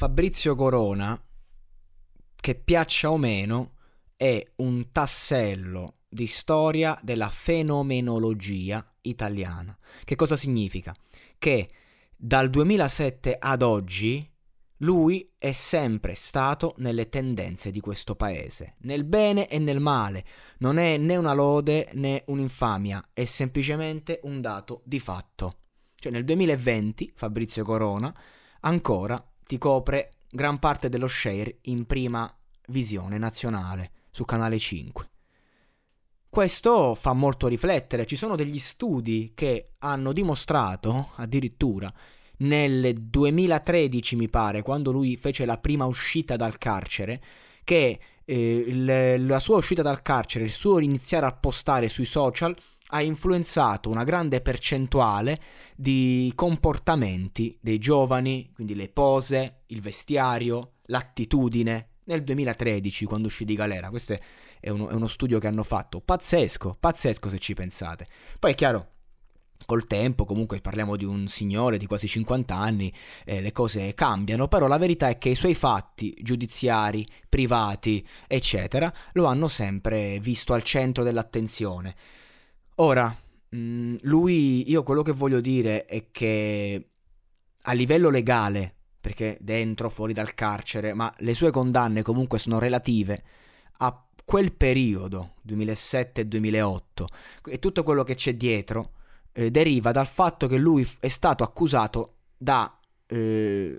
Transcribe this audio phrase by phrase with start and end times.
[0.00, 1.22] Fabrizio Corona,
[2.34, 3.74] che piaccia o meno,
[4.16, 9.76] è un tassello di storia della fenomenologia italiana.
[10.02, 10.94] Che cosa significa?
[11.36, 11.70] Che
[12.16, 14.26] dal 2007 ad oggi
[14.78, 20.24] lui è sempre stato nelle tendenze di questo paese, nel bene e nel male.
[20.60, 25.58] Non è né una lode né un'infamia, è semplicemente un dato di fatto.
[25.94, 28.10] Cioè nel 2020 Fabrizio Corona
[28.60, 32.32] ancora ti copre gran parte dello share in prima
[32.68, 35.10] visione nazionale su Canale 5.
[36.28, 41.92] Questo fa molto riflettere, ci sono degli studi che hanno dimostrato addirittura
[42.38, 47.20] nel 2013 mi pare, quando lui fece la prima uscita dal carcere,
[47.64, 52.56] che eh, la sua uscita dal carcere, il suo iniziare a postare sui social
[52.90, 55.40] ha influenzato una grande percentuale
[55.76, 63.54] di comportamenti dei giovani, quindi le pose, il vestiario, l'attitudine, nel 2013 quando uscì di
[63.54, 63.90] galera.
[63.90, 64.18] Questo
[64.58, 66.00] è uno, è uno studio che hanno fatto.
[66.00, 68.06] Pazzesco, pazzesco se ci pensate.
[68.38, 68.88] Poi è chiaro,
[69.64, 72.92] col tempo, comunque parliamo di un signore di quasi 50 anni,
[73.24, 78.92] eh, le cose cambiano, però la verità è che i suoi fatti giudiziari, privati, eccetera,
[79.12, 81.94] lo hanno sempre visto al centro dell'attenzione.
[82.76, 83.14] Ora,
[83.54, 86.88] mm, lui, io quello che voglio dire è che
[87.62, 93.22] a livello legale, perché dentro, fuori dal carcere, ma le sue condanne comunque sono relative
[93.78, 96.80] a quel periodo, 2007-2008,
[97.46, 98.92] e tutto quello che c'è dietro,
[99.32, 103.78] eh, deriva dal fatto che lui è stato accusato da eh,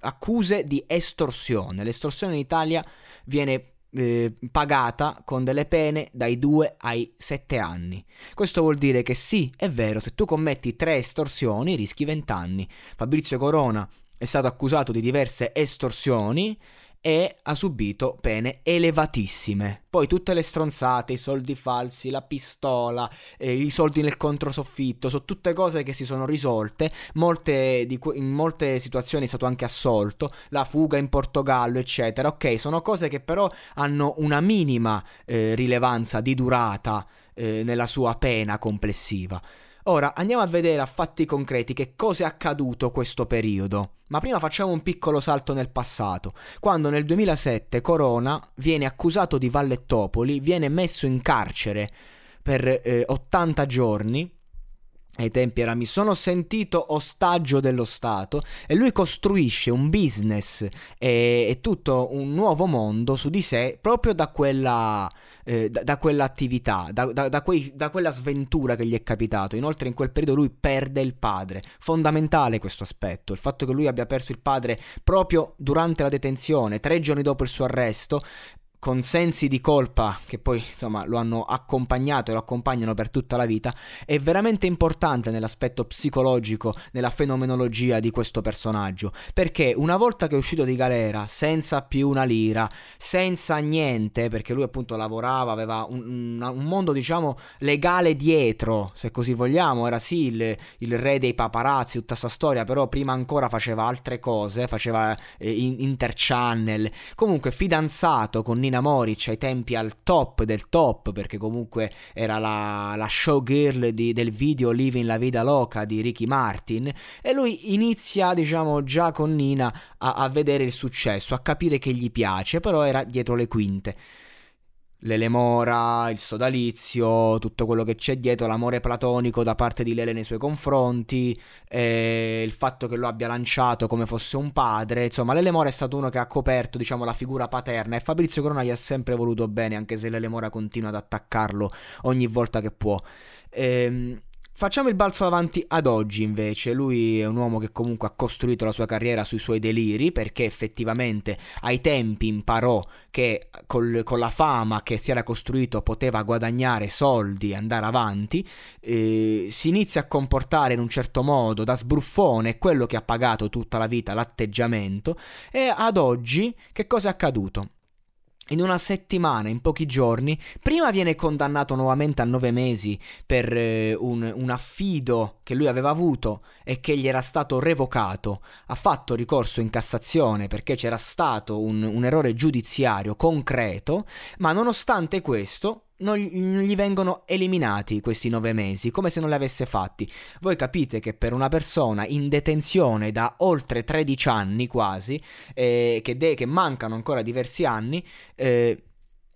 [0.00, 1.84] accuse di estorsione.
[1.84, 2.84] L'estorsione in Italia
[3.24, 8.04] viene eh, pagata con delle pene dai 2 ai 7 anni.
[8.34, 12.68] Questo vuol dire che sì, è vero, se tu commetti 3 estorsioni rischi 20 anni.
[12.96, 16.58] Fabrizio Corona è stato accusato di diverse estorsioni
[17.00, 19.84] e ha subito pene elevatissime.
[19.88, 25.24] Poi tutte le stronzate, i soldi falsi, la pistola, eh, i soldi nel controsoffitto, sono
[25.24, 26.90] tutte cose che si sono risolte.
[27.14, 32.28] Molte que- in molte situazioni è stato anche assolto, la fuga in Portogallo, eccetera.
[32.28, 38.14] Ok, sono cose che però hanno una minima eh, rilevanza di durata eh, nella sua
[38.16, 39.40] pena complessiva.
[39.90, 43.92] Ora andiamo a vedere a fatti concreti che cosa è accaduto questo periodo.
[44.08, 49.48] Ma prima facciamo un piccolo salto nel passato, quando nel 2007 Corona viene accusato di
[49.48, 51.88] Vallettopoli, viene messo in carcere
[52.42, 54.37] per eh, 80 giorni
[55.18, 61.46] ai tempi era mi sono sentito ostaggio dello Stato e lui costruisce un business e,
[61.48, 65.10] e tutto un nuovo mondo su di sé proprio da quella
[65.48, 69.56] eh, da, da, quell'attività, da, da, quei, da quella sventura che gli è capitato.
[69.56, 71.62] Inoltre in quel periodo lui perde il padre.
[71.78, 76.80] Fondamentale questo aspetto, il fatto che lui abbia perso il padre proprio durante la detenzione,
[76.80, 78.20] tre giorni dopo il suo arresto,
[78.78, 83.36] con sensi di colpa che poi insomma lo hanno accompagnato e lo accompagnano per tutta
[83.36, 83.74] la vita,
[84.04, 90.38] è veramente importante nell'aspetto psicologico, nella fenomenologia di questo personaggio, perché una volta che è
[90.38, 96.40] uscito di galera, senza più una lira, senza niente, perché lui appunto lavorava, aveva un,
[96.40, 101.98] un mondo diciamo legale dietro, se così vogliamo, era sì il, il re dei paparazzi,
[101.98, 108.58] tutta questa storia, però prima ancora faceva altre cose, faceva eh, interchannel, comunque fidanzato con
[108.68, 114.12] Nina Moric ai tempi al top del top, perché comunque era la, la showgirl di,
[114.12, 116.92] del video Living la Vida Loca di Ricky Martin,
[117.22, 121.92] e lui inizia, diciamo, già con Nina a, a vedere il successo, a capire che
[121.94, 123.96] gli piace, però era dietro le quinte
[125.00, 130.24] l'elemora, il sodalizio, tutto quello che c'è dietro, l'amore platonico da parte di Lele nei
[130.24, 135.68] suoi confronti, eh, il fatto che lo abbia lanciato come fosse un padre, insomma l'elemora
[135.68, 138.76] è stato uno che ha coperto diciamo la figura paterna e Fabrizio Corona gli ha
[138.76, 141.70] sempre voluto bene anche se l'elemora continua ad attaccarlo
[142.02, 143.00] ogni volta che può.
[143.50, 144.20] Ehm,
[144.58, 148.64] Facciamo il balzo avanti ad oggi invece, lui è un uomo che comunque ha costruito
[148.64, 154.30] la sua carriera sui suoi deliri perché effettivamente ai tempi imparò che col, con la
[154.30, 158.44] fama che si era costruito poteva guadagnare soldi e andare avanti,
[158.80, 163.48] eh, si inizia a comportare in un certo modo da sbruffone, quello che ha pagato
[163.50, 165.16] tutta la vita l'atteggiamento
[165.52, 167.77] e ad oggi che cosa è accaduto?
[168.48, 173.94] In una settimana, in pochi giorni, prima viene condannato nuovamente a nove mesi per eh,
[173.94, 178.40] un, un, affido che lui aveva avuto e che gli era stato revocato.
[178.66, 184.06] Ha fatto ricorso in Cassazione perché c'era stato un, un errore giudiziario concreto,
[184.38, 189.66] ma nonostante questo non gli vengono eliminati questi nove mesi, come se non li avesse
[189.66, 190.10] fatti.
[190.40, 195.20] Voi capite che per una persona in detenzione da oltre 13 anni quasi,
[195.54, 198.04] eh, che, de- che, mancano ancora diversi anni,
[198.34, 198.82] eh,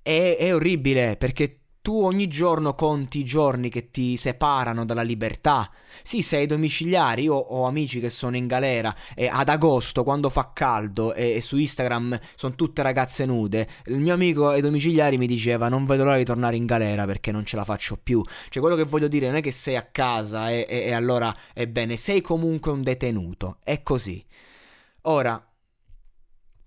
[0.02, 5.68] è, è orribile perché tu ogni giorno conti i giorni che ti separano dalla libertà.
[6.02, 10.52] Sì, sei domiciliari, io ho amici che sono in galera e ad agosto quando fa
[10.54, 15.26] caldo e, e su Instagram sono tutte ragazze nude, il mio amico ai domiciliari mi
[15.26, 18.22] diceva non vedo l'ora di tornare in galera perché non ce la faccio più.
[18.48, 21.34] Cioè quello che voglio dire non è che sei a casa e, e, e allora
[21.52, 24.24] è bene, sei comunque un detenuto, è così.
[25.02, 25.51] Ora,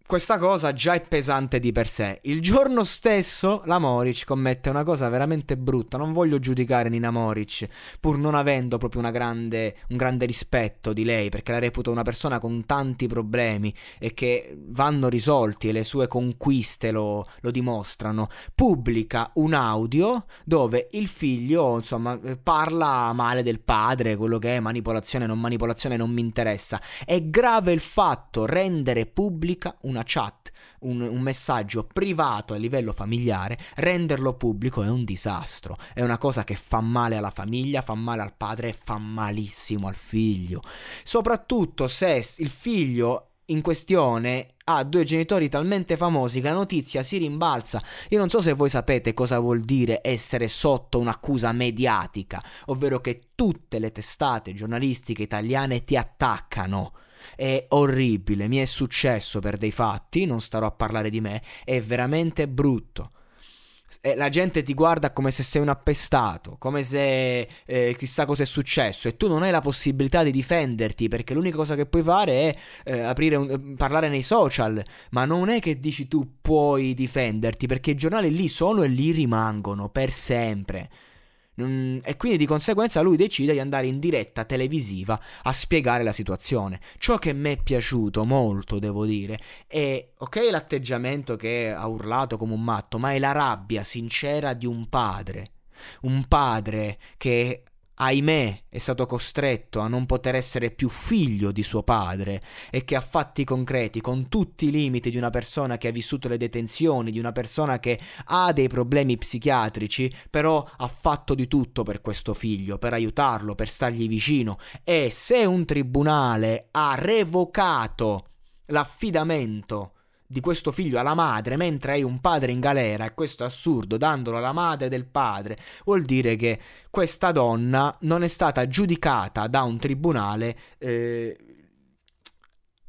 [0.08, 2.20] questa cosa già è pesante di per sé.
[2.24, 5.98] Il giorno stesso la Moric commette una cosa veramente brutta.
[5.98, 7.68] Non voglio giudicare Nina Moric,
[8.00, 12.38] pur non avendo proprio grande, un grande rispetto di lei, perché la reputo una persona
[12.38, 18.30] con tanti problemi e che vanno risolti e le sue conquiste lo, lo dimostrano.
[18.54, 25.26] Pubblica un audio dove il figlio, insomma, parla male del padre, quello che è manipolazione,
[25.26, 26.80] non manipolazione, non mi interessa.
[27.04, 30.52] È grave il fatto rendere pubblica una una chat,
[30.82, 35.78] un, un, messaggio privato a livello familiare, renderlo pubblico è un disastro.
[35.94, 39.88] È una cosa che fa male alla famiglia, fa male al padre e fa malissimo
[39.88, 40.62] al figlio.
[41.04, 47.18] Soprattutto se il figlio in questione ha due genitori talmente famosi che la notizia si
[47.18, 47.82] rimbalza.
[48.10, 53.30] Io non so se voi sapete cosa vuol dire essere sotto un'accusa mediatica, ovvero che
[53.36, 56.94] tutte le testate giornalistiche italiane ti attaccano
[57.36, 61.82] è orribile, mi è successo per dei fatti, non starò a parlare di me, è
[61.82, 63.12] veramente brutto.
[64.16, 68.46] La gente ti guarda come se sei un appestato, come se eh, chissà cosa è
[68.46, 72.58] successo e tu non hai la possibilità di difenderti perché l'unica cosa che puoi fare
[72.84, 77.92] è eh, un, parlare nei social, ma non è che dici tu puoi difenderti perché
[77.92, 80.90] i giornali lì sono e lì rimangono per sempre.
[81.62, 86.12] Mm, e quindi di conseguenza lui decide di andare in diretta televisiva a spiegare la
[86.12, 86.80] situazione.
[86.98, 92.54] Ciò che mi è piaciuto molto, devo dire, è ok l'atteggiamento che ha urlato come
[92.54, 95.52] un matto, ma è la rabbia sincera di un padre.
[96.02, 97.64] Un padre che
[97.96, 102.96] ahimè, è stato costretto a non poter essere più figlio di suo padre e che
[102.96, 107.12] a fatti concreti, con tutti i limiti di una persona che ha vissuto le detenzioni,
[107.12, 112.34] di una persona che ha dei problemi psichiatrici, però ha fatto di tutto per questo
[112.34, 114.58] figlio, per aiutarlo, per stargli vicino.
[114.84, 118.30] E se un tribunale ha revocato
[118.68, 119.95] l'affidamento
[120.36, 123.96] di questo figlio alla madre mentre hai un padre in galera e questo è assurdo
[123.96, 126.60] dandolo alla madre del padre vuol dire che
[126.90, 131.38] questa donna non è stata giudicata da un tribunale eh,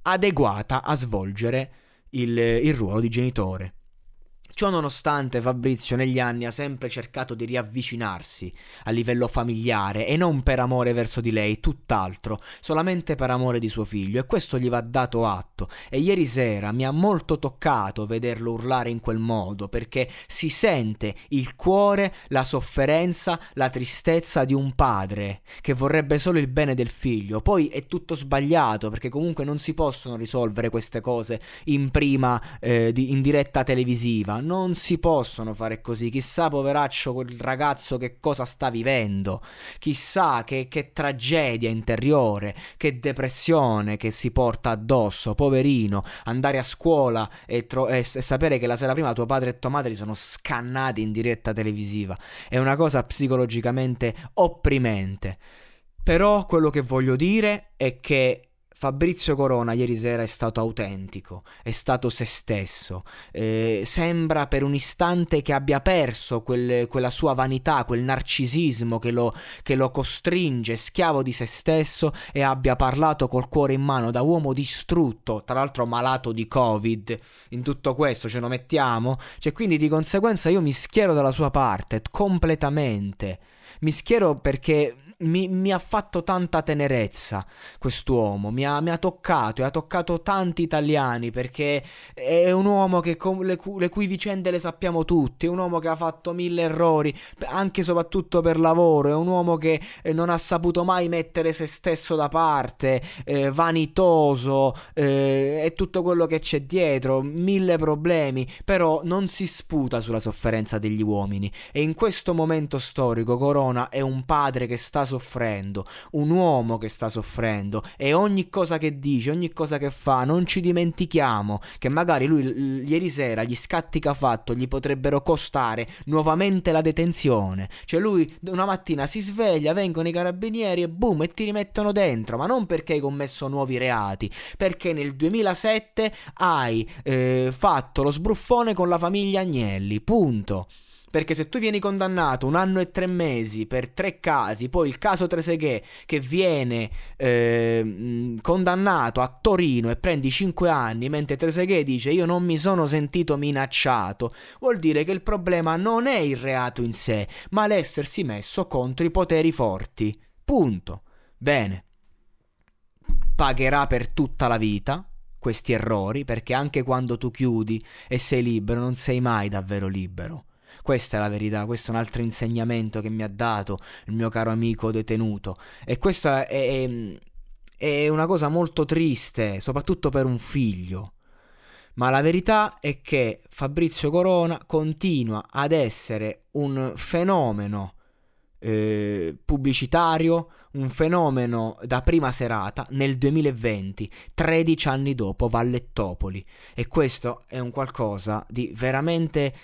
[0.02, 1.70] adeguata a svolgere
[2.10, 3.75] il, il ruolo di genitore
[4.58, 8.50] Ciò nonostante Fabrizio negli anni ha sempre cercato di riavvicinarsi
[8.84, 13.68] a livello familiare e non per amore verso di lei, tutt'altro, solamente per amore di
[13.68, 18.06] suo figlio e questo gli va dato atto e ieri sera mi ha molto toccato
[18.06, 24.54] vederlo urlare in quel modo perché si sente il cuore, la sofferenza, la tristezza di
[24.54, 27.42] un padre che vorrebbe solo il bene del figlio.
[27.42, 32.90] Poi è tutto sbagliato perché comunque non si possono risolvere queste cose in prima eh,
[32.94, 36.08] di, in diretta televisiva non si possono fare così.
[36.08, 39.42] Chissà, poveraccio, quel ragazzo che cosa sta vivendo.
[39.78, 45.34] Chissà che, che tragedia interiore, che depressione che si porta addosso.
[45.34, 49.50] Poverino, andare a scuola e, tro- e, e sapere che la sera prima tuo padre
[49.50, 52.16] e tua madre sono scannati in diretta televisiva.
[52.48, 55.38] È una cosa psicologicamente opprimente.
[56.02, 58.46] Però quello che voglio dire è che
[58.78, 63.04] Fabrizio Corona ieri sera è stato autentico, è stato se stesso.
[63.32, 69.12] Eh, sembra per un istante che abbia perso quel, quella sua vanità, quel narcisismo che
[69.12, 74.10] lo, che lo, costringe, schiavo di se stesso, e abbia parlato col cuore in mano
[74.10, 77.18] da uomo distrutto, tra l'altro malato di Covid.
[77.50, 79.16] In tutto questo ce lo mettiamo?
[79.38, 83.38] Cioè, quindi di conseguenza io mi schiero dalla sua parte completamente.
[83.80, 87.46] Mi schiero perché mi, mi, ha fatto tanta tenerezza
[87.78, 91.82] quest'uomo, mi ha, mi ha, toccato e ha toccato tanti italiani perché
[92.12, 95.78] è un uomo che le, cu- le, cui vicende le sappiamo tutti, è un uomo
[95.78, 100.12] che ha fatto mille errori, anche e soprattutto per lavoro, è un uomo che eh,
[100.12, 106.26] non ha saputo mai mettere se stesso da parte, eh, vanitoso eh, e tutto quello
[106.26, 111.50] che c'è dietro, mille problemi, però non si sputa sulla sofferenza degli uomini.
[111.72, 116.88] E in questo momento storico Corona è un padre che sta soffrendo, un uomo che
[116.88, 121.88] sta soffrendo e ogni cosa che dice, ogni cosa che fa, non ci dimentichiamo che
[121.88, 126.82] magari lui l- ieri sera gli scatti che ha fatto gli potrebbero costare nuovamente la
[126.82, 127.70] detenzione.
[127.86, 132.36] Cioè lui una mattina si sveglia, vengono i carabinieri e boom e ti rimettono dentro,
[132.36, 138.74] ma non perché hai commesso nuovi reati, perché nel 2007 hai eh, fatto lo sbruffone
[138.74, 140.68] con la famiglia Agnelli, punto.
[141.16, 144.98] Perché se tu vieni condannato un anno e tre mesi per tre casi, poi il
[144.98, 152.10] caso Treseghe che viene eh, condannato a Torino e prendi cinque anni, mentre Treseghe dice
[152.10, 156.82] io non mi sono sentito minacciato, vuol dire che il problema non è il reato
[156.82, 160.14] in sé, ma l'essersi messo contro i poteri forti.
[160.44, 161.04] Punto.
[161.38, 161.84] Bene.
[163.34, 165.08] Pagherà per tutta la vita
[165.38, 170.44] questi errori, perché anche quando tu chiudi e sei libero, non sei mai davvero libero.
[170.82, 174.28] Questa è la verità, questo è un altro insegnamento che mi ha dato il mio
[174.28, 175.56] caro amico detenuto.
[175.84, 176.88] E questa è,
[177.76, 181.12] è una cosa molto triste, soprattutto per un figlio.
[181.94, 187.94] Ma la verità è che Fabrizio Corona continua ad essere un fenomeno
[188.58, 196.44] eh, pubblicitario, un fenomeno da prima serata nel 2020, 13 anni dopo Vallettopoli.
[196.74, 199.54] E questo è un qualcosa di veramente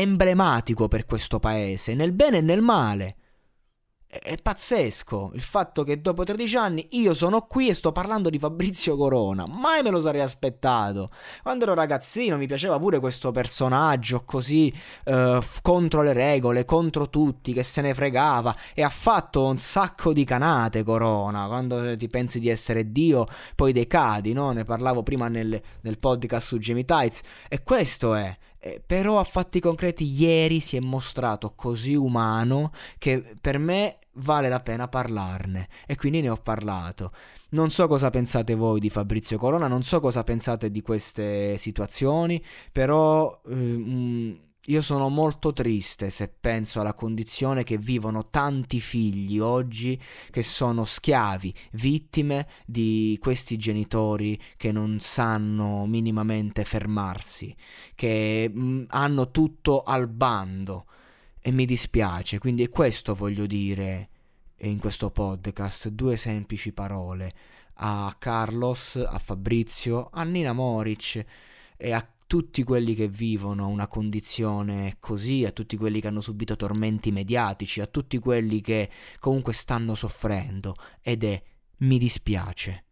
[0.00, 3.16] emblematico per questo paese, nel bene e nel male.
[4.10, 8.38] È pazzesco il fatto che dopo 13 anni io sono qui e sto parlando di
[8.38, 9.44] Fabrizio Corona.
[9.46, 11.10] Mai me lo sarei aspettato.
[11.42, 14.72] Quando ero ragazzino mi piaceva pure questo personaggio così
[15.04, 20.14] uh, contro le regole, contro tutti, che se ne fregava e ha fatto un sacco
[20.14, 21.46] di canate Corona.
[21.46, 24.52] Quando ti pensi di essere Dio, poi decadi, no?
[24.52, 27.20] Ne parlavo prima nel, nel podcast su Jamie Tights.
[27.46, 28.34] E questo è.
[28.60, 34.48] Eh, però a fatti concreti ieri si è mostrato così umano che per me vale
[34.48, 37.12] la pena parlarne e quindi ne ho parlato.
[37.50, 42.42] Non so cosa pensate voi di Fabrizio Corona, non so cosa pensate di queste situazioni,
[42.72, 50.00] però eh, io sono molto triste se penso alla condizione che vivono tanti figli oggi
[50.30, 57.54] che sono schiavi, vittime di questi genitori che non sanno minimamente fermarsi,
[57.94, 60.84] che mm, hanno tutto al bando.
[61.40, 64.08] E mi dispiace, quindi questo voglio dire
[64.62, 67.32] in questo podcast, due semplici parole
[67.80, 71.24] a Carlos, a Fabrizio, a Nina Moric
[71.76, 76.56] e a tutti quelli che vivono una condizione così, a tutti quelli che hanno subito
[76.56, 81.42] tormenti mediatici, a tutti quelli che comunque stanno soffrendo ed è
[81.78, 82.87] mi dispiace.